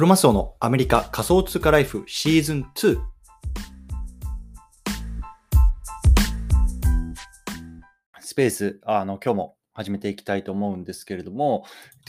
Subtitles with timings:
[0.00, 2.98] クロマスオのアメリカ仮想通貨ライフシーズン2。
[8.20, 11.64] スペース、あの、今日も始めていきたいと思うんですけれども、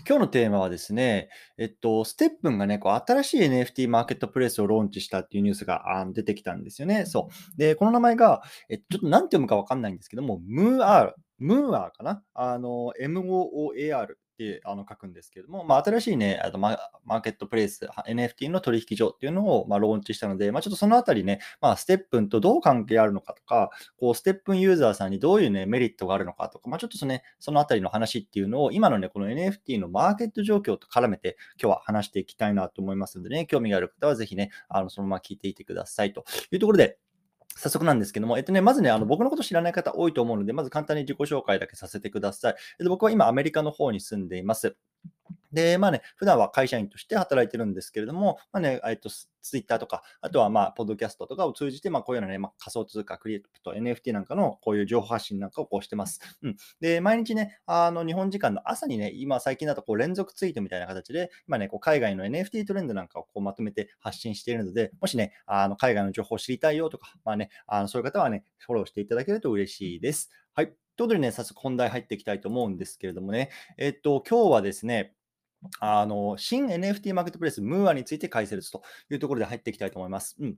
[0.08, 1.28] 今日のテーマはですね、
[1.58, 7.06] えっと、ステップンがね、こう新しい NFT マーケットプレイスをローンチしたっていうニュースがあ出てきたんですよね。
[7.06, 7.58] そう。
[7.58, 12.24] で、この名前が、えちょっと何て読むかわかんないんですけども、ムーアー、ムーアーかな？
[12.36, 36.98] あの、MOOAR ってあの書くんですけれども、まあ、新しいね、あのマーケットプレイス、NFT の取引所っていうのをまあローンチしたので、まあ、ちょっとそのあたりね、まあ、ステップンとどう関係あるのかとか、こうステップンユーザーさんにどういうね、メリットがあるのかとか、まあ、ちょっとその,、ね、そのあたりの話っていうのを、今のね、この NFT のマーケット状況と絡めて、今日は話していきたいなと思いますのでね、興味がある方はぜひね、あのそのまま聞いていてくださいというところで、
[37.56, 42.56] 早速なんですけども、えっとね、まずね、あの僕のこと知らない方多いと思うので、まず簡単に自己紹介だけさせてください。
[42.80, 44.76] えっと、僕は今アメリカの方に住んでいます。
[45.52, 56.22] で、まあね、普段は会社員として働いてるんですけれども、まあね、えっと、ツイッターとか、あとはまあ、ポッドキャストとかを通じて、まあ、こういうようなね、まあ、仮想通貨、クリエイト、NFT なんかのこういう情報発信なんかをこうしてます。
[56.44, 56.56] うん。
[56.80, 70.30] で、毎日ね、あの、日本時間の朝にね、今最近だとこう連続ツイートみたいな形で、今ね、こう海外の NFT トレンドなんかをこうまとめて発信しているので、もしね、あの、海外の情報を知りたいよとか、まあね、あのそういう方はね、フォローしていただけると嬉しいです。
[70.54, 70.74] はい。
[71.02, 73.50] ということでね、早速本題入っていきたいと思うんですけれどもね、
[73.80, 75.16] えっと、今日はですね、
[75.80, 80.36] あの、新 NFT マーケットプレイス、ムーアについて解説というところで入っていきたいと思います。
[80.40, 80.56] うん。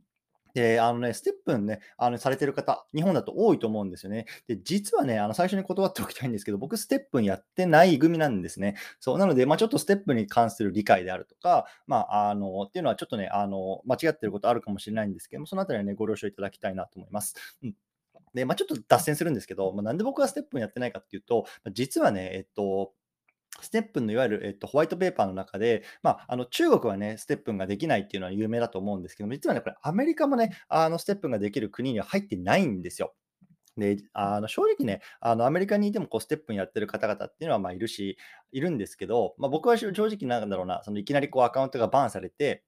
[0.54, 4.26] で、あのね、ステップンね、あの、されてる方、日本だと多いと思うんですよね。
[4.46, 8.76] で、実はね、あの、最初に断っておきたいんですけど、僕、ステップンやってない組なんですね。
[9.00, 17.36] そう、なので、まあ、ちょっとステップに関する理解であるとか、まあ、あの、っていうのはちょっとね、あの、間違ってることあるかもしれないんですけども、そのあたりはね、ご了承いただきたいなと思います。
[17.64, 17.76] うん。
[18.34, 22.94] で、まあ、ちょっと脱線するんですけど、まあ、なんで僕はステップンやってないかっていうと、実はね、えっと、
[23.62, 33.14] ステップンのいわゆる、えっと、ホワイトペーパーの中で、まあ、あの中国はね、ステップンができないっていうのは有名だと思うんですけど、実はね、これアメリカもね、あのステップンができる国には入ってないんですよ。
[33.78, 38.18] で、あの正直ね、あのアメリカにいてもこうステップンやってる方々っていうのはまあいるし、
[38.52, 42.64] いるんですけど、まあ、僕は正直なんだろうな、そのいきなりこうアカウントがバンされて、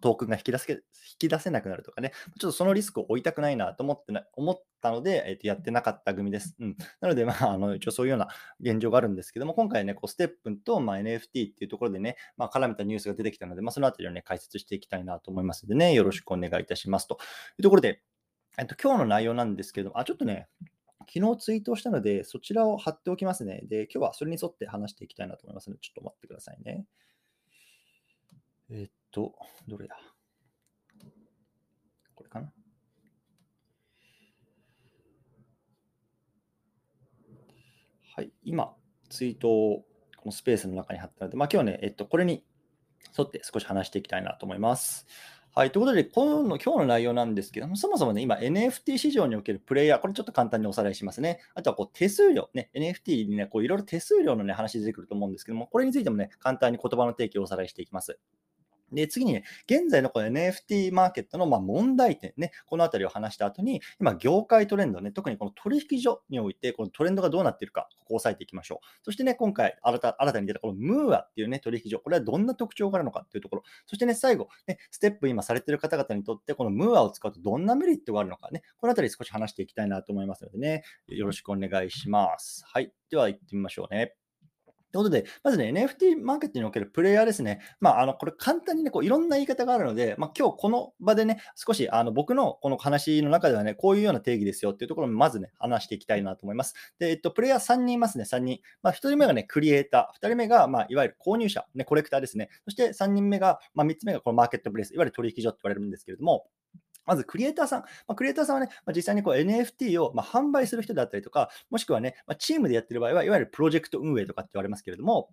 [0.00, 0.80] トークンが引き出せ引
[1.18, 6.56] き出せなくなるとかね、ちょっとそのリスクを負いたくないなと思ってな思ったので、えー、とやってなかった組です。
[6.58, 8.28] うん、なので、 まあ、あの一応そういうような
[8.60, 17.18] 現状があるんですけども、今回ね、こうステップンと、まあ、NFT っていうところでね、まあ、絡めたニュースが出てきたので、まあ、そのあたりをね、解説していきたいなと思いますのでね、よろしくお願いいたしますと
[17.58, 18.02] いうところで、
[18.58, 20.48] えっと、今日の内容なんですけども、あ、ちょっとね、
[21.12, 23.62] 昨日ツイートしたので、そちらを貼っておきますね。
[23.64, 26.86] で、今日はそれに沿って話していきたいなと思いますので、ちょっと待ってくださいね。
[28.70, 29.32] えっと、
[29.68, 29.96] どれだ？
[32.16, 32.52] これかな？
[38.16, 38.74] はい、今、
[39.08, 39.84] ツイートを
[40.16, 42.44] このスペースの中に貼ったので、まあ、今日はね、えっと、これに
[43.16, 45.06] 沿って少し話していきたいなと思います。
[45.54, 45.70] はい。
[45.70, 51.38] ということで、今日の今日の内容なんですけども、そもそもね、今 NFT 市場におけるプレイヤー、これちょっと簡単におさらいしますね。
[51.54, 58.18] あとはこう手数料、ね、NFT にね、いろいろ手数料のね、話出てくると思うんですけども、これについてもね、簡単に言葉の提起をおさらいしていきます。
[58.94, 68.86] で、次にね、現在のこの NFT マーケットのま問題点ね、このあたりを話した後に、今、業界トレンドね、特にこの取引所において、このトレンドがどうなっているか、ここを押さえていきましょう。
[69.02, 82.64] そしてね、今回新た、新たに出たこのムーアっていうね、取引所、これはどんな特徴があるのかっていうところ、そしてね、最後、ね、ステップ今されている方々にとって、このムーアを使うとどんなメリットがあるのかね、このあたり少し話していきたいなと思いますのでね、よろしくお願いします。
[82.66, 82.92] はい。
[83.10, 84.23] では行ってみましょうね。
[84.94, 87.58] ということで、まずね、NFT マーケットにおけるプレイヤーですね。
[87.80, 96.74] まあ、あの、これ簡単にね、こういろんな言い方があるので、まあ、今日この場でね、少しあの僕のこの話の中ではね、こういうような定義ですよっていうところをまずね、話していきたいなと思います。
[97.00, 98.60] で、えっと、プレイヤー3人いますね、3人。
[98.82, 102.50] まあ、1人目がね、クリエイター、2人目が、まあ、いわゆる購入者、ね、コレクターですね。
[102.64, 106.46] そして3人目が、まあ、3つ目がこのマーケットプレイス、いわゆる取引所って言われるんですけれども、
[107.06, 107.80] まず、クリエイターさん。
[107.80, 115.30] まあ、クリエイターさんはね、まあ、実際にこう NFT をま販売する人だったりとか、もしくはね、まあ、チームでやってる場合は、いわゆるプロジェクト運営とかって言われますけれども、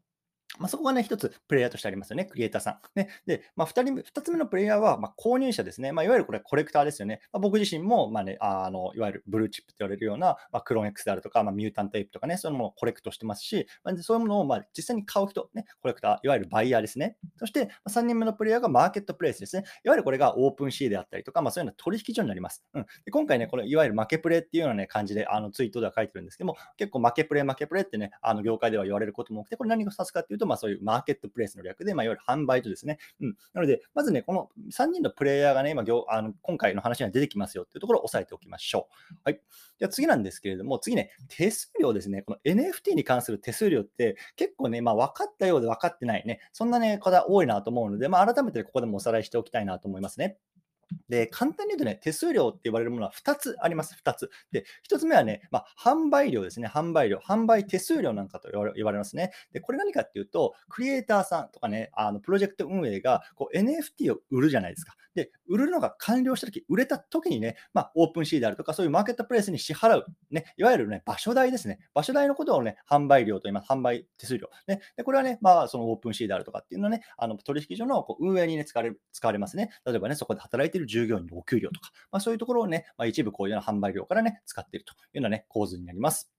[0.60, 2.80] まあ、そこがね、一つプレイヤーとしてありますよね、クリエイターさん。
[2.96, 5.92] ね、で、まあ、二人目、二つ目のプレイヤーは、まあ、購入者ですね。
[5.92, 7.22] まあ、いわゆるこれコレクターですよね。
[7.32, 17.18] まあ、僕自身も、まあね、あの、いわゆるブルーチップと言われるような、まあ、クローン X であるとか、まあ、ミュータントエイプとかね、そういうものをコレクトしてますし、まあ、そういうものを、まあ、実際に買う人、ね、コレクター、いわゆるバイヤーですね。
[17.38, 19.64] そして、まあ、3人目のプレイヤーがマーケットプレイスですね。
[19.84, 22.64] いわゆるこれがオープンシーであったりとか、まあ、そういうような取引所になります。
[22.74, 32.98] うん、で今回ね、これ、いわゆるマケプレっていうような、ね、感じで、あのツイートでは書いてるんですけども、結構負けプレイ、負けプレイってね、あの業界では言われることも多くて、これ何が指すかっていうと、とまあ、そういうマーケットプレイスの略で、まあ、いわゆる販売とですね。
[33.22, 33.36] うん。
[33.54, 39.16] なので、まずね、この3人のプレイヤーがね、今あの今回の話には出てきますよっていうところを押さえておきましょう。
[39.24, 39.42] はい。
[39.80, 42.24] では次なんですけれども、次ね、手数料ですね。
[42.24, 50.38] この NFT に関する手数料って結構ね、まあ、分かったようで分かってないね、そんなね、方多いなと思うので、まあ、改めてここでもおさらいしておきたいなと思いますね。
[51.10, 53.96] で、簡単に言うとね、手数料って言われるものは2つあります。
[54.04, 54.30] 2つ。
[54.52, 56.68] で、1つ目はね、まあ、販売料ですね。
[56.68, 57.18] 販売料。
[57.18, 59.32] 販売手数料なんかと言われますね。
[59.52, 64.96] で、これ何かっていうと、クリエイターさんとかね、あのプロジェクト運営がこう NFT を売るじゃないですか。
[65.16, 71.80] で、売るのが完了したとき、売れたときにね、まあ、オープンシーであるとか、そういうマーケットプレイスに支払う、ね、いわゆるね、場所代ですね。
[71.94, 73.70] 場所代のことをね、販売料と言います。
[73.70, 74.50] 販売手数料。
[74.68, 79.72] ね、でこれはね、まあ、そのオープンシーであるとかっていうのはね、あの取引所のこう運営にね、使われ使われますね。
[79.86, 86.32] 例えばね、そこで働いている従業員のお給料とか、まあ、そういうところをね、まあ、一部こういうような販売料からね、使っているというようなね、構図になります。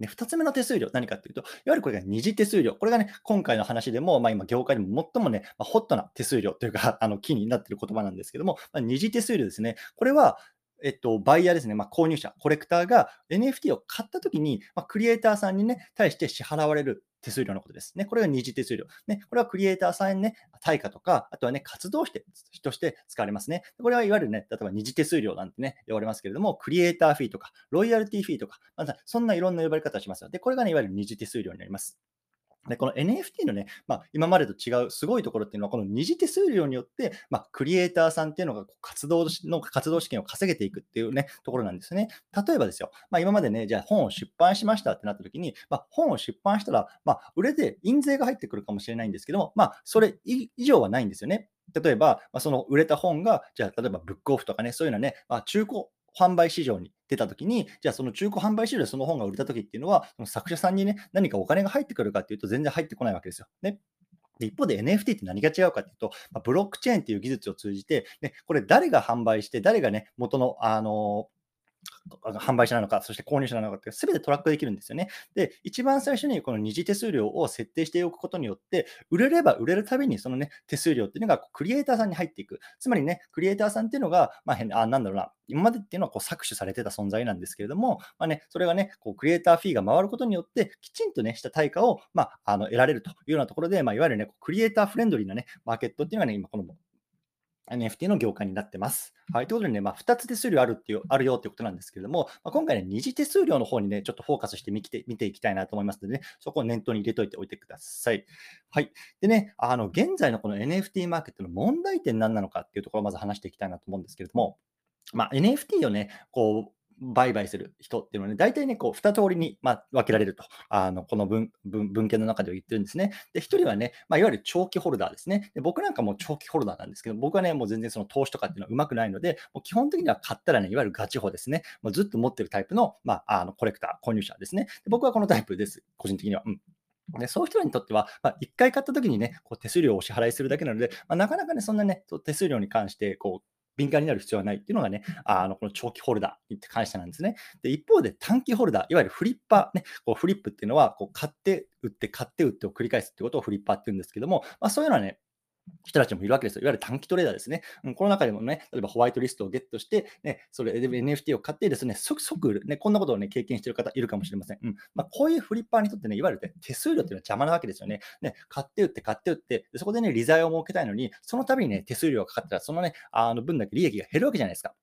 [0.00, 2.74] で、2つ目の手数料、何かというと、いわゆるこれが二次手数料。
[2.74, 9.76] これがね、今回の話でも、まあ、今、業界でも最もね、まあ、ホットな手数料というか、 あの、キーになっている言葉なんですけども、まあ、二次手数料ですね。
[9.96, 10.38] これは、
[10.84, 18.04] えっと、バイヤーですね、まあ、購入者、コレクターが NFT を買ったときに、まあ、クリエイターさんにね、対して支払われる手数料のことですね。
[18.04, 18.86] これが二次手数料。
[19.06, 22.22] ね、これはクリエイターさんにね、対価とか、あとはね、活動費
[22.62, 23.62] として使われますね。
[23.82, 30.30] これはいわゆるね、例えば二次手数料なんてね、呼ばれますけれども、クリエイターフィーとか、ロイヤルティーフィーとか、まそんないろんな呼ばれ方をしますよ。
[30.30, 31.98] で、これがね、いわゆる二次手数料になります。
[32.68, 42.08] で、この NFT のね、まあ、今までと違うすごいところっていうのは、この二次手数料によって、まあ、クリエイターさんっていうのが活動の活動資金を稼げていくっていうね、ところなんですね。
[42.46, 51.48] 例えばですよ、まあ、今までね、じゃあ本を出版しましたってなった時に、まあ、本を出版したら、まあ、売れて印税が入ってくるかもしれないんですけども、まあ、それ以上はないんですよね。
[51.74, 55.84] 例えば、まあ、その売れた本が、じゃあ、例えばブックオフとかね、そういうのはね、まあ、中古
[56.18, 63.46] 販売市場に出た時に、じゃあその中古販売資料でその本が売れた時っていうのは、その作者さんにね、何かお金が入ってくるかっていうと全然入ってこないわけですよ。
[63.62, 63.78] ね。
[64.38, 71.28] で一方で NFT って何が違うかっていうと、まあ、ブロックチェーンっていう技術を通じて、ね、これ誰が販売して、誰がね、元の、あの
[72.22, 75.08] 販売者なのか、そして購入者なのかって、すべてトラックできるんですよね。
[75.34, 82.60] で、一番最初にこの二次手数料を設定しておくことによって、売れれば売れるたびにそのね、手数料っていうのがクリエイターさんに入っていく。
[82.78, 96.64] つまりね、クリエイターさんっていうのが、まあ変あ、なんだろうな、今までっていうのはこう搾取されてた存在なんですけれども、まあね、それがね、こうクリエイターフィーが回ることによって、きちんとね、した対価を、まあ、あの得られるというようなところで、まあ、いわゆるね、クリエイターフレンドリーなね、マーケットっていうのがね、今この
[97.70, 99.14] NFT の業界になってます。
[99.32, 99.46] はい。
[99.46, 108.24] ということでね、まあ、2つ手数料あるっていう、あるよっていうことなんですけれども、まあ、今回ね、二次手数料の方にね、ちょっとフォーカスして見て見ていきたいなと思いますのでね、そこを念頭に入れといておいてください。
[108.70, 108.92] はい。
[109.20, 114.58] でね、あの、現在のこの NFT マーケットの問題点何なのかっていうところをまず話していきたいなと思うんですけれども、
[115.12, 123.12] まあ、NFT をね、こう、売買する人っていうのはね、大体ね、こう、二通りに、まあ、分けられると、あの、この文文文献の中では言ってるんですね。
[123.32, 125.50] で、一人はね、まあ、いわゆる長期ホルダーですね。
[125.54, 131.62] で僕なんかも長期ホルダーなんですけど、僕はね、もう全然その投資とかっていうのはうまくないので、もう基本的には買ったらね、いわゆるガチホですね。
[131.82, 134.64] もうずっと持ってるタイプの、まあ、あの、コレクター、購入者ですね。
[134.64, 135.82] で僕はこのタイプです。
[135.96, 136.42] 個人的には。
[136.46, 136.60] うん
[137.18, 147.36] でそういう人にとっては、まあ、1回買った時にね、こう手数料をお支払いするだけなので、まあ、なかなかね、そんなね、手数料に関して、こう、敏感になる必要はないっていうのがね、あのこの長期ホルダーに関してなんですね。
[147.62, 155.18] で、一方で短期ホルダー、いわゆるフリッパー、ね、こうフリップっていうのは、こう買って売って、買って売ってを繰り返すってことをフリッパーって言うんですけども、まあ、そういうのはね、
[155.84, 156.62] 人たちもいるわけですよ。
[156.62, 157.62] いわゆる短期トレーダーですね。
[157.84, 164.58] うん、この中でもね、例えばホワイトリストをゲットして、ね、それ NFT を買ってですね、即即売る、ね、こんなことをね、経験している方いるかもしれません。
[164.62, 168.00] うんまあ、こういうフリッパーにとってね、いわゆる、ね、手数料っていうのは邪魔なわけですよね。
[168.20, 174.74] ね、買って売って買って売って、そこでね、利材を設けたいのに、その度にね、手数料がかかったら、そのね、あの分だけ利益が減るわけじゃないですか。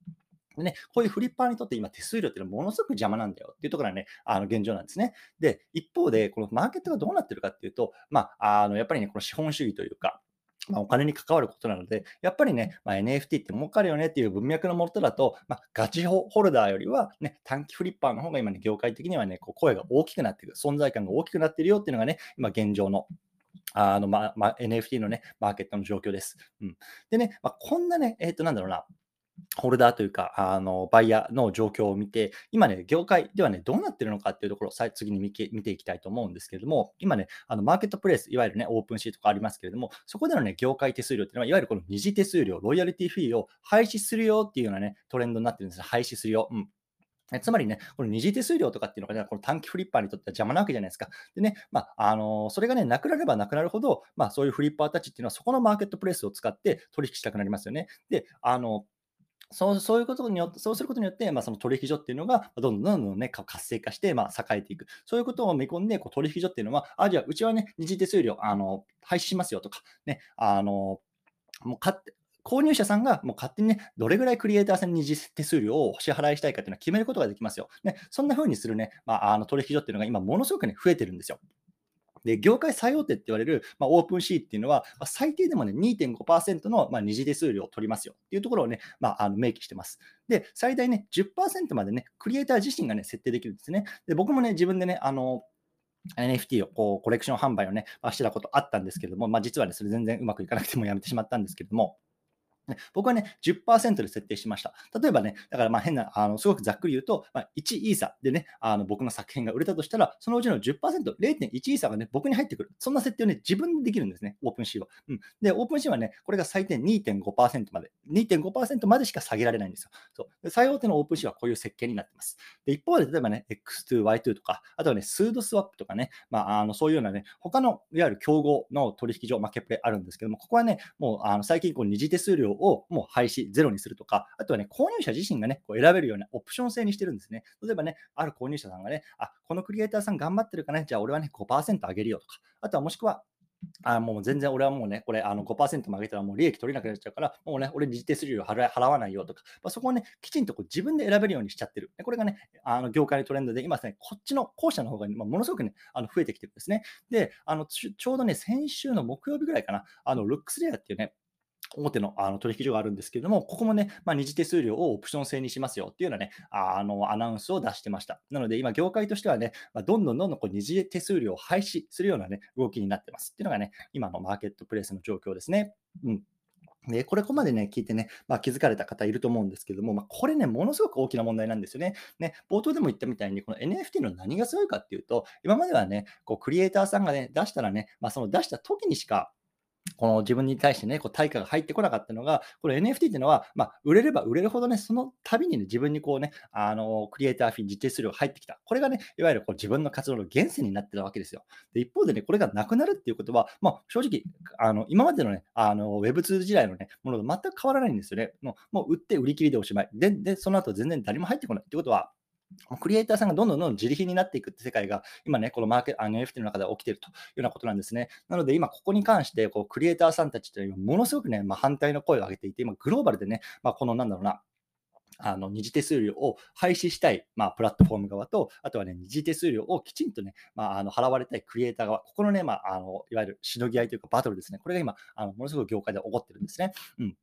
[0.58, 5.13] でね、こういうフリッパーにとって今手数料っていうのはものすごく邪魔なんだよっていうところがね、あの現状なんですね。
[5.39, 10.22] で、一方で、このマーケットがどうなってるかっていうと、まあ、あのやっぱりね、この資本主義というか、
[10.69, 23.07] まあ、お金に関わることなので、やっぱりね、まあ、NFT って儲かるよねっていう文脈のもとだと、まあ、ガチホルダーよりは、ね、短期フリッパーの方が今ね、業界的にはね、こう声が大きくなっている、存在感が大きくなっているよっていうのがね、今現状の
[23.74, 26.38] あの、まま NFT のね、マーケットの状況です。
[26.62, 26.77] うん、
[27.10, 28.86] でね、まあ、こんなね、えっ、ー、と、なんだろうな、
[29.58, 46.48] ホルダーというか、あの、バイヤーの状況を見て、今ね、業界ではね、どうなってるのかっていうところを次に見見ていきたいと思うんですけれども、今ね、あの、マーケットプレイス、いわゆるね、オープンシーとかありますけれども、そこでのね、業界手数料っていうのは、いわゆるこの二次手数料、ロイヤリティフィーを廃止するよっていうようなね、トレンドになってるんです廃止するよ。
[46.51, 46.70] うん。
[47.42, 51.10] つまりね、この二次手数料とかっていうのがね、この短期フリッパーにとっては邪魔なわけじゃないですか。
[51.34, 57.88] でね、まあ、あのー、それがね、なくなればなくなるほど、まあ、そういうフリッパーたちっていうのは、そこのマーケットプレイスを使って取引したくなりますよね。
[58.10, 58.86] で、あの
[59.52, 64.88] そうそういうことによって、そうすることによって、まあ、その取引所っていうのが、どんどんどんどんね、活性化して、まあ、栄えていく。
[65.06, 71.00] そういうことを見込んで、こう取引所っていうのは、あ、じゃあ、うちはね、二次手数料、あの、廃止しますよとか、ね、あの、
[71.62, 77.70] もう買って、購入者さんがもう勝手にね、どれぐらいクリエイターさんに二次手数料を支払いしたいかっていうのは決めることができますよ。
[77.84, 81.40] ね、そんな風にするね、まあ、あの取引所っていうのが今ものすごくね、増えてるんですよ。
[82.25, 90.00] で、業界最大手って言われる、まあ、オープンシーっていうのは、まあ、最低でもね、2.5%の、まあ、二次手数料を取りますよっていうところをね、まあ、あの明記してます。
[90.27, 93.86] で、最大ね、10%までね、クリエイター自身がね、設定できるんですね。
[94.08, 95.44] で、僕もね、自分でね、あの、
[96.17, 101.98] NFT をこうコレクション販売をね、まあ、してたことあったんですけれども、まあ、実はね、それ全然うまくいかなくてもやめてしまったんですけれども、
[102.93, 104.74] 僕はね、10%で設定しました。
[105.00, 110.79] 例えばね、だからまあ変な、あのすごくざっくり言うと、まあ、1イーサでね、あの僕の作品が売れたとしたら、そのうちの10%、
[111.19, 112.72] 0.1イーサがね、僕に入ってくる。
[112.79, 114.88] そんな設定をね、自分でできるんですね、オープンシーは。
[115.07, 119.89] うん、で、オープンシーはね、これが最低2.5%まで、2.5%までしか下げられないんですよ。
[120.13, 122.38] そう最大手のオープンシーはこういう設計になってます。
[122.65, 137.43] で、一方で、例えばね、X2、Y2 とか、あとはね、スードスワップとかね、まあ、あのそういうようなね、他のいわゆる競合の取引所、マーケプレイあるんですけども、ここはね、もうあの最近こう二次手数料をもう廃止、ゼロにするとか、あとはね、購入者自身がね、こう選べるようなオプション制にしてるんですね。
[137.62, 143.24] 例えばね、ある購入者さんがね、あ、このクリエイターさん頑張ってるかね、じゃあ俺はね、5%上げるよとか、あとはもしくは、
[143.83, 151.91] あもう全然俺はもうね、これあの5%も上げたらもう利益取れなくなっちゃうから、もうね、俺、二次手数料払払わないよとか、まあ、そこをね、きちんとこう自分で選べるようにしちゃってる。
[152.03, 156.83] これがね、あの業界のトレンドで、今ですね、こっちの後者の方が、まあ、ものすごくね、あの増えてきてるんですね。
[157.09, 161.13] で、あのちょうどね、先週の木曜日ぐらいかな、あのルックスレアっていうね、
[161.77, 168.22] 大手のあの取引所があるんですけれども、ここもね、まあ、二次手数料をオプション制にしますよっていうようなね、あのアナウンスを出してました。
[168.29, 175.74] なので、今、業界としてはね、まあ、どんどんどんどんこう二次手数料を廃止するようなね、動きになってますっていうのがね、今のマーケットプレイスの状況ですね。
[176.03, 176.22] うん
[176.88, 181.96] で、これここまでね、聞いてね、まあ、気づかれた方いると思うんですけども、まあ、これね、ものすごく大きな問題なんですよね。
[182.20, 189.32] ね、冒頭でも言ったみたいに、この NFT の何がすごいかっていうと、今まではね、こうクリエイターさんがね、出したらね、まあ、その出した時にしか、
[189.98, 198.60] この自分に対してね、こう対価が入ってこなかったのが、これ NFT っていうのは、まあ、売れれば売れるほどね、その度にね、自分にこうね、あの、クリエイターフィー、実定数量が入ってきた。
[198.65, 201.44] これがね、いわゆるこう自分の活動の源泉になってたわけですよ。
[201.74, 204.24] で、一方でね、これがなくなるっていうことは、まあ、正直、
[204.58, 208.34] あの、今までのね、あの、Web2 時代のね、ものと全く変わらないんですよね。
[208.42, 209.89] もう、もう売って売り切りでおしまい。
[209.94, 212.12] で、で、その後全然誰も入ってこないってことは、
[212.80, 218.10] クリエイターさんがどんどんどんどん自利品になっていくって世界が今ね、このマーケあの NFT の中で起きているというようなことなんですね。
[218.30, 224.42] なので今ここに関してこうクリエイターさんたちというのはものすごくね、まあ、反対の声を上げていて、今グローバルでね、まあ、このなんだろうな、
[225.18, 236.74] あの二次手数料を廃止したい、まあ、プラットフォーム側と、あとはね、二次手数料をきちんとね、まあ、あの払われたいクリエイター側、ここのね、まあ、あのいわゆるしのぎ合いというかバトルですね、これが今、あのものすごく業界で起こってるんですね。
[237.00, 237.18] うん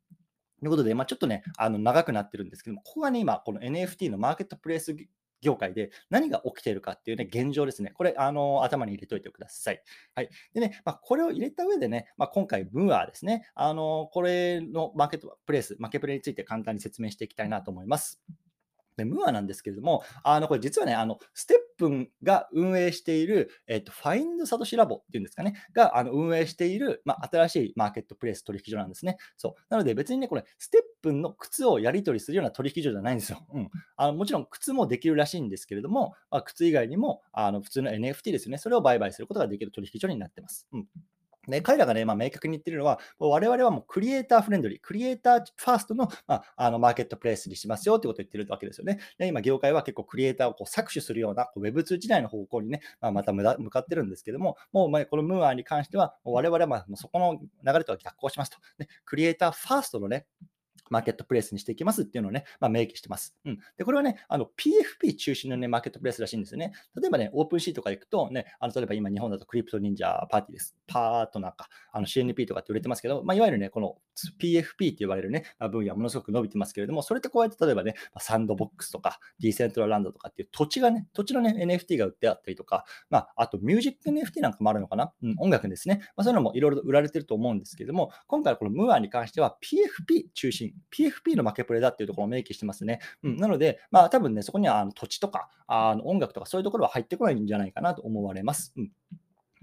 [0.62, 4.94] ということで、まあ、ちょっとね、あの長くなってるんですけども、ここがね、今、この NFT のマーケットプレイス
[5.40, 7.90] 業界で何が起きているかっていうね、現状ですね。
[7.96, 9.82] これ、あの、頭に入れておいてください。
[10.14, 10.30] はい。
[10.54, 13.50] でね、まあ、これを入れた上でね、まあ、今回、ムーアですね。
[13.56, 18.22] あの、これのマーケットプレイス、マーケプレイについて簡単に説明していきたいなと思います。
[18.96, 29.16] で、ムーアなんですけれども、あの、これ実はね、あの、ステップンが運営している、えっと、ファインドサトシラボっていうんですかね、が、あの、運営している、まあ、新しいマーケットプレイス取引所なんですね。
[29.36, 29.62] そう。
[29.68, 33.46] なので別にね、これ、ステップンの靴をやり取りするような取引所じゃないんですよ。
[33.52, 33.70] うん。
[33.96, 38.58] あの、もちろん靴もできるらしいんですけれども、まあ、靴以外にも、あの、普通の NFT ですよね。
[38.58, 40.66] それを売買することができる取引所になってます。
[40.72, 40.88] うん。
[41.48, 49.00] ね、彼らがね、まあ、明確に言ってるのは、我々はもうクリエイターフレンドリー、クリエイターファーストの,、まあ、あのマーケットプレイスにしますよってことを言ってるわけですよね。
[49.18, 58.58] で今、業界は結構クリエイターをこう搾取するような Web2 時代の方向にね、まあ、また向かってるんですけども、もうまあこのムーアに関しては、我々はまあそこの流れとは逆行しますと。
[58.78, 60.26] ね、クリエイターファーストのね、
[60.92, 63.34] マーケットプレイスにしていきますっていうのをね、まあ、明記してます。
[63.46, 63.58] うん。
[63.78, 66.72] で、これはね、あの、PFP 中心のね、マーケットプレイスらしいんですよね。
[67.00, 73.96] 例えばね、オープンシーとか行くとね、あの、例えば今日本だとクリプト忍者パーティーズ、パートナーか、あの CNP とかって売れてますけど、まあ、いわゆるね、この
[74.38, 86.00] PFP って言われるね、あ分野ものすごく伸びてますけれども、それってこうやって例えばね、サンドボックスとか、ディセントラランドとかっていう土地がね、土地のね、NFT が売ってあったりとか、まあ、あとミュージック NFT なんかもあるのかな、うん、音楽ですね。
[86.16, 93.00] まあ、そういうのもいろいろ売られてると思うんですけれども、今回このムーアに関しては PFP 中心、PFP のマケプレだっていうところを明記してますね。
[93.22, 98.72] うん、なので、まあ多分ね、そこにはあの土地とかあの音楽とかそういうところは入ってこないんじゃないかなと思われます。
[98.76, 98.90] うん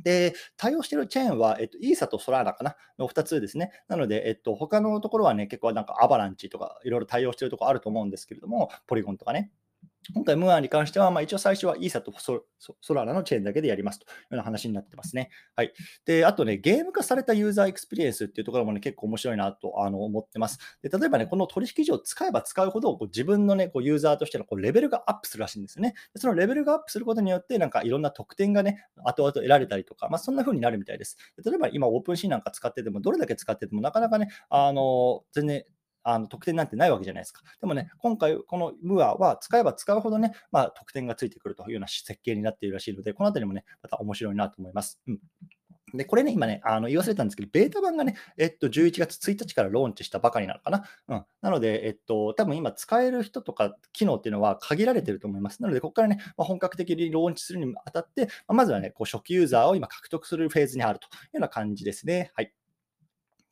[0.01, 2.77] で、対応しているチェーンは、えっと、イーサとソラーナかな？
[2.97, 3.71] の2つですね。
[3.89, 9.51] なので、えっと、他のところはね、結構なんかアバランチとかいろいろ対応しているところあると思うんですけれども、ポリゴンとかね。
[10.13, 12.43] 今回、ムーアに関しては、まあ、一応最初はイーサとソ、
[12.81, 15.29] ソラナのチェーンだけでやりますというような話になってますね。
[15.55, 15.73] はい。
[16.05, 20.57] で、あとね、ゲーム化されたユーザーエクスペリエンスっていうところもね、結構面白いなとあの思ってます。
[20.81, 25.93] で、例えばね、この取引所を使えば使うほど、こう自分のね、こうユーザーとしてのこうレベルがアップするらしいんですね。
[26.13, 31.17] でそのレベルがアップすることによって、なんかいろんな特典がね、後々得られたりとか、まあ、そんな風になるみたいです。
[31.37, 35.63] で例えば今、オープンシーなんか使ってても、どれだけ使ってても、なかなかね、あの全然
[36.03, 37.41] あの得点なんてないわけじゃないですか。
[37.61, 44.99] でもね、今回、このムアは使えば使うほどね、まあ、得点がついてくるというような設計になっているらしいので、このあたりもね、また面白いなと思います。
[45.07, 45.19] うん
[45.93, 50.83] で、これね、今ね、あの言い忘れたんですけど、ベータ版がね、えっと、11月1日からローンチしたばかりなのかな。
[51.07, 51.25] うん。
[51.41, 55.61] なので、えっと、多分今使える人とか機能っていうのは限られてると思います。
[55.61, 62.31] なので、ここからね、まあ、本格的にローンチするにあたって、まあ、まずはね、こう初期ユーザーを今獲得するフェーズにあるというような感じですね。
[62.35, 62.53] はい。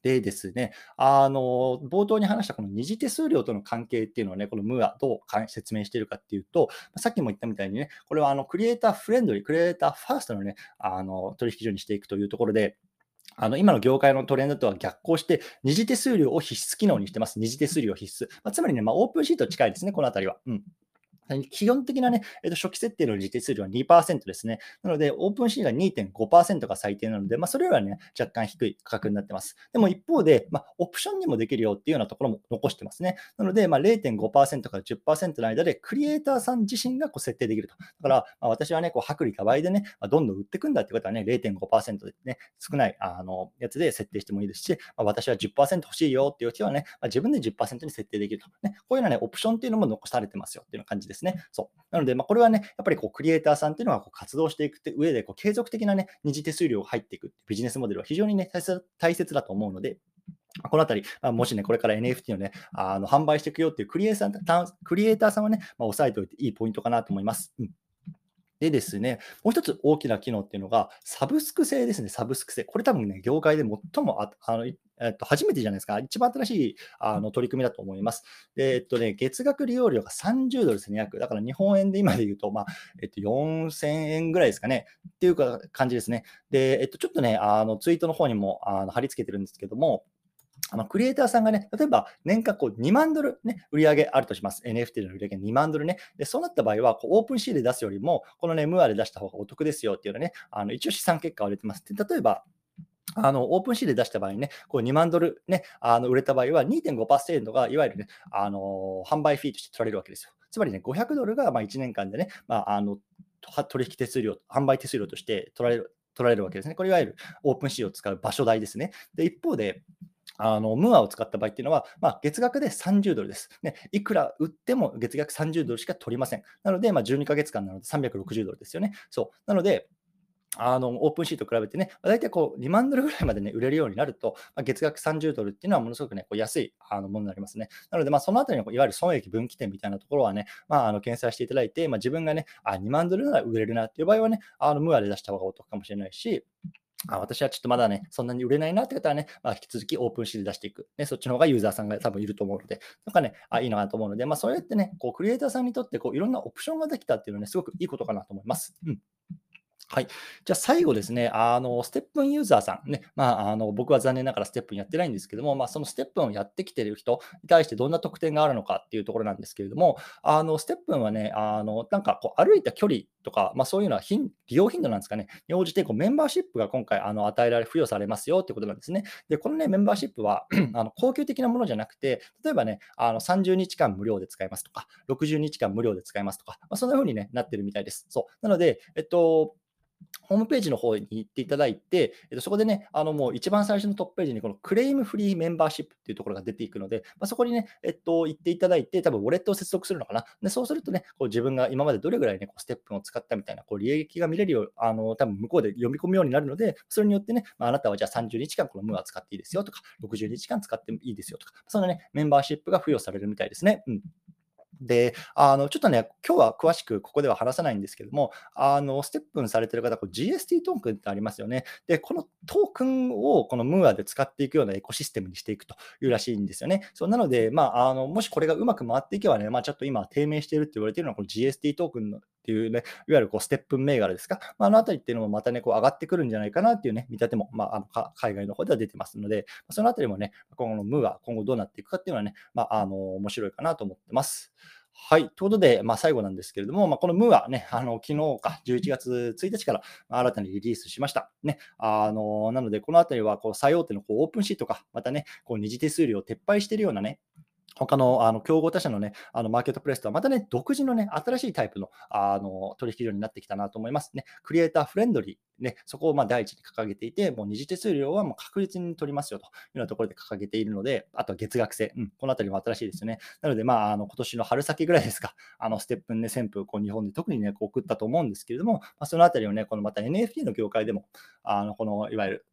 [0.07, 12.77] でですね、あの、冒頭に話したこの二次手数料との関係っていうのはね、このムーアどう説明しているかっていうと、さっきも言ったみたいにね、これはあのクリエイターフレンドリー、クリエイターファーストのね、あの取引所にしていくというところで、
[13.35, 17.39] あの今の業界のトレンドとは逆行して、二次手数料を必須機能にしてます。
[17.39, 18.27] 二次手数料必須。
[18.43, 20.37] まあ、つまりね、まあ、オープンシート近いですね、このあたりは。
[20.47, 20.63] うん
[21.49, 24.59] 基本的なね、えー、と初期設定の自手数料は2%ですね。
[24.83, 29.55] なので、オープンシーが2.5%が最低なので、まあ、それよりはね、若干低い価格になってます。
[29.73, 33.17] でも一方で、まあ、オプションにもできるよっていうようなところも残してますね。
[33.37, 37.75] なので、まあ、0.5%から10%の間で、クリエイターさん自身がこう設定できると。
[37.77, 48.47] だから、まあ、私はね、こう薄利多売でね、まあ、どんどん売っていくんだってことはね、0.5%でね、少ないあのやつで設定してもいいですし、まあ、私は10%欲しいよっていう人はね、まあ、自分で10%に設定できると。
[48.63, 51.43] ね、こういうようなね、オプションっていうのも残されてますよっていう感じですですね。
[51.51, 51.79] そう。
[51.91, 58.49] なので、まあ、これはね、やっぱりこうクリエイターさんっていうのはこう活動していくって上でこう継続的なね、二次手数料が入っていくビジネスモデルは非常にね、
[58.99, 59.97] 大切だと思うので、
[60.69, 67.53] このあたり、もしね、これから NFT をね、あの販売していくよっていうクリエイタークリエイターさんはね、まあ、押さえておいていいポイントかなと思います。
[67.59, 67.69] うん
[68.59, 72.63] でですね、もう一つ大きな機能っていうのが、サブスク制ですね、サブスク制。
[72.63, 75.99] これ多分ね、業界で最もああの、えっと、初めてじゃないですか。
[75.99, 78.23] 一番新しいあの取り組みだと思います。
[78.55, 81.19] で、えっとね、月額利用料が30ドルですね、約。
[81.19, 82.65] だから日本円で今で言うと、まあ、
[83.01, 84.85] えっと、4000円ぐらいですかね。
[85.07, 86.23] っていうか感じですね。
[86.49, 90.03] で、えっと、ちょっとね、あの、ツイートの方にもあの貼り付けてるんですけども、
[90.69, 94.61] あのクリエイターさんがね、例えば年間こう2万ドル、ね、売り上げあるとします。
[94.65, 95.97] NFT の売り上げ2万ドルね。
[96.17, 101.83] でそうなった場合は、こうオープンシーで出すよりも、このね、ムーアで出した方がお得ですよっていうのね、あの一応資産結果が出てます。
[101.93, 102.43] で例えば、
[103.15, 110.31] あの OpenSea で出した場合にね、こう2万ドル、ね、あの売れた場合は2.5%がいわゆるね、あの販売フィーとして取られるわけですよ。
[110.51, 112.97] つまりね、500ドルがま1年間でね、まあ、あの
[113.69, 116.73] 取引手数料、販売手数料として取られる取られるわけですね。
[116.73, 118.91] これいわゆる OpenSea を使う場所代ですね。
[119.13, 119.83] で、一方で、
[120.37, 123.75] あの MOOAR を使った場合っていうのは、まあ、月額で30ドルです、ね。
[123.91, 126.43] いくら売っても月額30ドルしか取りません。
[126.63, 128.93] なので、まあ、12ヶ月間なので360ドルですよね。
[129.09, 129.39] そう。
[129.45, 129.89] なので、
[130.59, 137.69] あの OpenSea と比べてね、大体こう2万ドルぐらいまで、ね、売れるようになると、まあ、月額30ドルっていうのはものすごく、ね、こう安いあのものになりますね。
[137.91, 146.43] なので、まあ、そのあたりのいわゆる損益分岐点みたいなところはね、まあ、あの計算していただいて、まあ、自分がね、あ2万ドルなら売れるなっていう場合はね、あの MOOAR で出した方がお得かもしれないし、
[147.09, 150.87] あ私はちょっとまだね、そんなに売れないなって方はね、まあ、引き続き OpenSea で出していく。
[150.97, 158.75] ね、そっちの方がユーザーさんが多分いると思うので、なんかね、あいいなと思うので、まあ、そうやってね、こうクリエイターさんにとってこういろんなオプションができたっていうのはね、すごくいいことかなと思います。
[158.85, 158.99] うん
[159.89, 160.07] はい。
[160.43, 179.05] じゃあ最後ですね、あの、ステップンユーザーさんね、まあ、あの、僕は残念ながらステップンやってないんですけども、まあ、そのステップンをやってきている人に対してどんな特典があるのかっていうところなんですけれども、あの、ステップンはね、あの、なんかこう歩いた距離とか、まあ、そういうのは利用頻度なんですかね、に応じてこうメンバーシップが今回あの与えられ、付与されますよってことなんですね。
[179.29, 188.05] で、このね、メンバーシップは あの高級的なものじゃなくて、例えばね、あの30日間無料で使えますとか、60日間無料で使えますとか、まあ、そんな風に、ね、なってるみたいです。
[188.09, 188.33] そう。
[188.41, 189.55] なので、えっと、
[190.21, 200.25] ホームページの方に行っていただいて、えっと、そこでね、あのもう一番最初のトップページにこのクレームフリーメンバーシップっていうところが出ていくので、まあ、そこにね、えっと、行っていただいて、多分ウォレットを接続するのかな？
[200.41, 213.83] でそうするとね、こう自分が今までどれぐらいね、こうステップを使ったみたいな、こう利益が見れるよう、あの、多分向こうで読み込むようになるので、それによってね、まあ、あなたはじゃあ30日間このムーア使っていいですよとか、60日間使ってもいいですよとか、そのね、メンバーシップが付与されるみたいですね。
[213.87, 214.01] うん。
[214.81, 221.63] で、あの、ちょっとね、今日は詳しくここでは話さないんですけども、あの、ステップンされてる方、GST トークンってありますよね。
[221.87, 226.89] で、このトークンをこのムーアで使っていくようなエコシステムにしていくというらしいんですよね。
[226.93, 244.53] そうなので、まあ、あの、もしこれがうまく回っていけばね、まあ、ちょっと今低迷しているって言われているのは、この GST トークンのっていうね、いわゆるこうステップン銘柄ですか、まあ、あのあたりっていうのもまたね、こう上がってくるんじゃないかなっていうね、見立ても、まあ、あの海外の方では出てますので、そのあたりもね、今後のムーア、今後どうなっていくかっていうのはね、まあ、あの面白いかなと思ってます。
[244.99, 245.21] はい。
[245.21, 251.31] ということで、まあ、最後なんですけれども、まあ、このムーはね、あの昨日か、11月1日から新たにリリースしました。
[251.43, 257.19] ね、あのなので、このあたりはこう最大手のこうオープンシートか、またね、こう二次手数料を撤廃しているようなね、
[257.85, 264.25] 他のあの競合他社のね、あのマーケットプレイスとはまたね、独自のね、新しいタイプのあの取引所になってきたなと思いますね。
[264.43, 273.19] クリエイターフレンドリー、ね、そこをま第一に掲げていて、もう二次手数料はもう確実に取りますよというようなところで掲げているので、あとは月額制、うん、このあたりも新しいですよね。
[273.41, 281.05] なので、まあ、あの今年の春先ぐらいですか、あのステップンね、旋風、こう日本で特にね、こう送ったと思うんですけれども、まあ、そのあたりをね、このまた NFT の業界でも、
[281.43, 282.45] あのこのいわゆる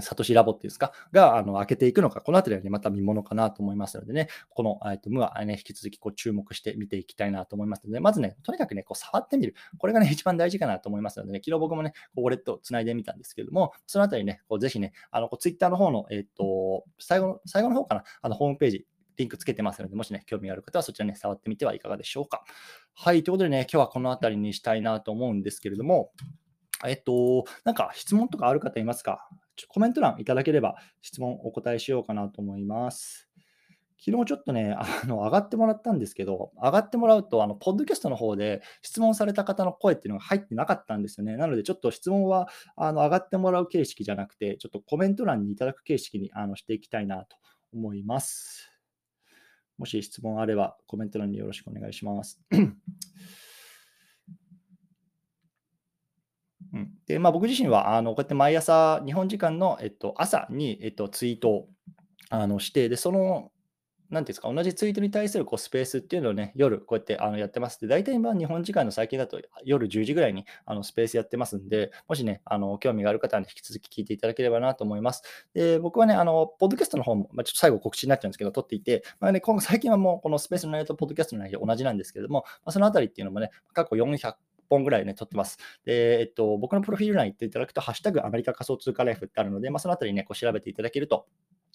[0.00, 9.54] サトシラボっていうんですか、が、あの、開けていくのか、このあたりはね、また見ものかなと思いますのでね、この、えっと、ムはね、引き続きこう注目して見ていきたいなと思いますので、まずね、とにかくね、こう触ってみる。
[9.78, 22.44] これがね、一番大事かなと思いますのでね、昨日僕もね、こうウォレットつないでみたんですけれども、そのあたりね、こうぜひね、あの、ツイッターの方の、えっと、最後の、最後の方かな、あの、ホームページ、リンクつけてますので、もしね、興味がある方はそちらね、触ってみてはいかがでしょうか。
[22.94, 26.10] はい、ということでね、今日はこのあたりにしたいなと思うんですけれども、
[26.84, 29.28] えっと、なんか質問とかある方いますか？
[29.68, 33.28] コメント欄いただければ質問お答えしようかなと思います。
[34.04, 41.38] 昨日ちょっとね、 あの上がってもらったんですけど、上がってもらうと、あのポッドキャストの方で質問された方の声っていうのが入ってなかったんですよね。
[41.38, 47.36] なので、ちょっと質問はあの上がってもらう形式じゃなくて、ちょっとコメント欄にいただく形式にあのしていきたいなと
[47.72, 48.70] 思います。
[49.78, 52.40] もし質問あれば、コメント欄によろしくお願いします。
[57.06, 61.68] で、まあ、僕自身はあのこうやって毎朝、日本時間の、えっと、朝に、えっと、ツイートを
[62.30, 63.50] あのして、で、その、
[64.10, 67.80] なんていうんですか、同じツイートに対するこうスペースっていうのをね、夜こうやってあのやってます。
[67.80, 75.22] で、大体今、日本時間の最近だと夜10時ぐらいにあのスペースやってますんで、もしね、あの興味がある方は、ね、引き続き聞いていただければなと思います。
[75.54, 84.34] で、僕はね、あの、ポッドキャストの方も、まあ、ちょっと最後告知になっちゃうんですけど、撮っていて、まあね、今後最近はもうこのスペースの内容とポッドキャストの内容同じなんですけれども、まあ、そのあたりっていうのもね、過去400
[84.68, 85.58] 本ぐらいね、撮ってます。
[85.84, 91.26] で、えっと、僕のプロフィール欄行っていただくと、ハッシュタグアメリカ仮想通貨ライフってあるので、まあ、そのあたりね、こう調べていただけると、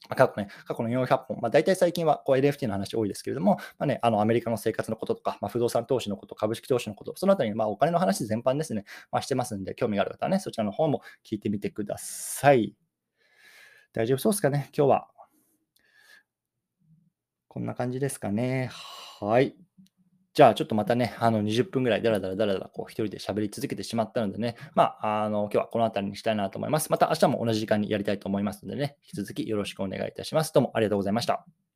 [0.07, 12.75] 過去ね、過去の400本、まあ、大体最近はこう NFT の話多いですけれども、まあね、あのアメリカの生活のこととか、まあ、不動産投資のこと、株式投資のこと、そのあたりにまあお金の話全般ですね、まあ、してますんで、興味がある方はね、そちらの方も聞いてみてください。
[13.91, 15.07] 大丈夫そうですかね、今日は。
[17.47, 18.69] こんな感じですかね。
[19.19, 19.68] はい。
[20.33, 26.91] じゃあちょっとまたね、あの20分ぐらいだらだらだらだらこう一人で喋り続けてしまったのでね、まあ、あの今日はこの辺りにしたいなと思います。
[26.91, 30.53] また明日も同じ時間にやりたいと思いますのでね、引き続きよろしくお願いいたします。
[30.53, 31.68] どうもありがとうございました。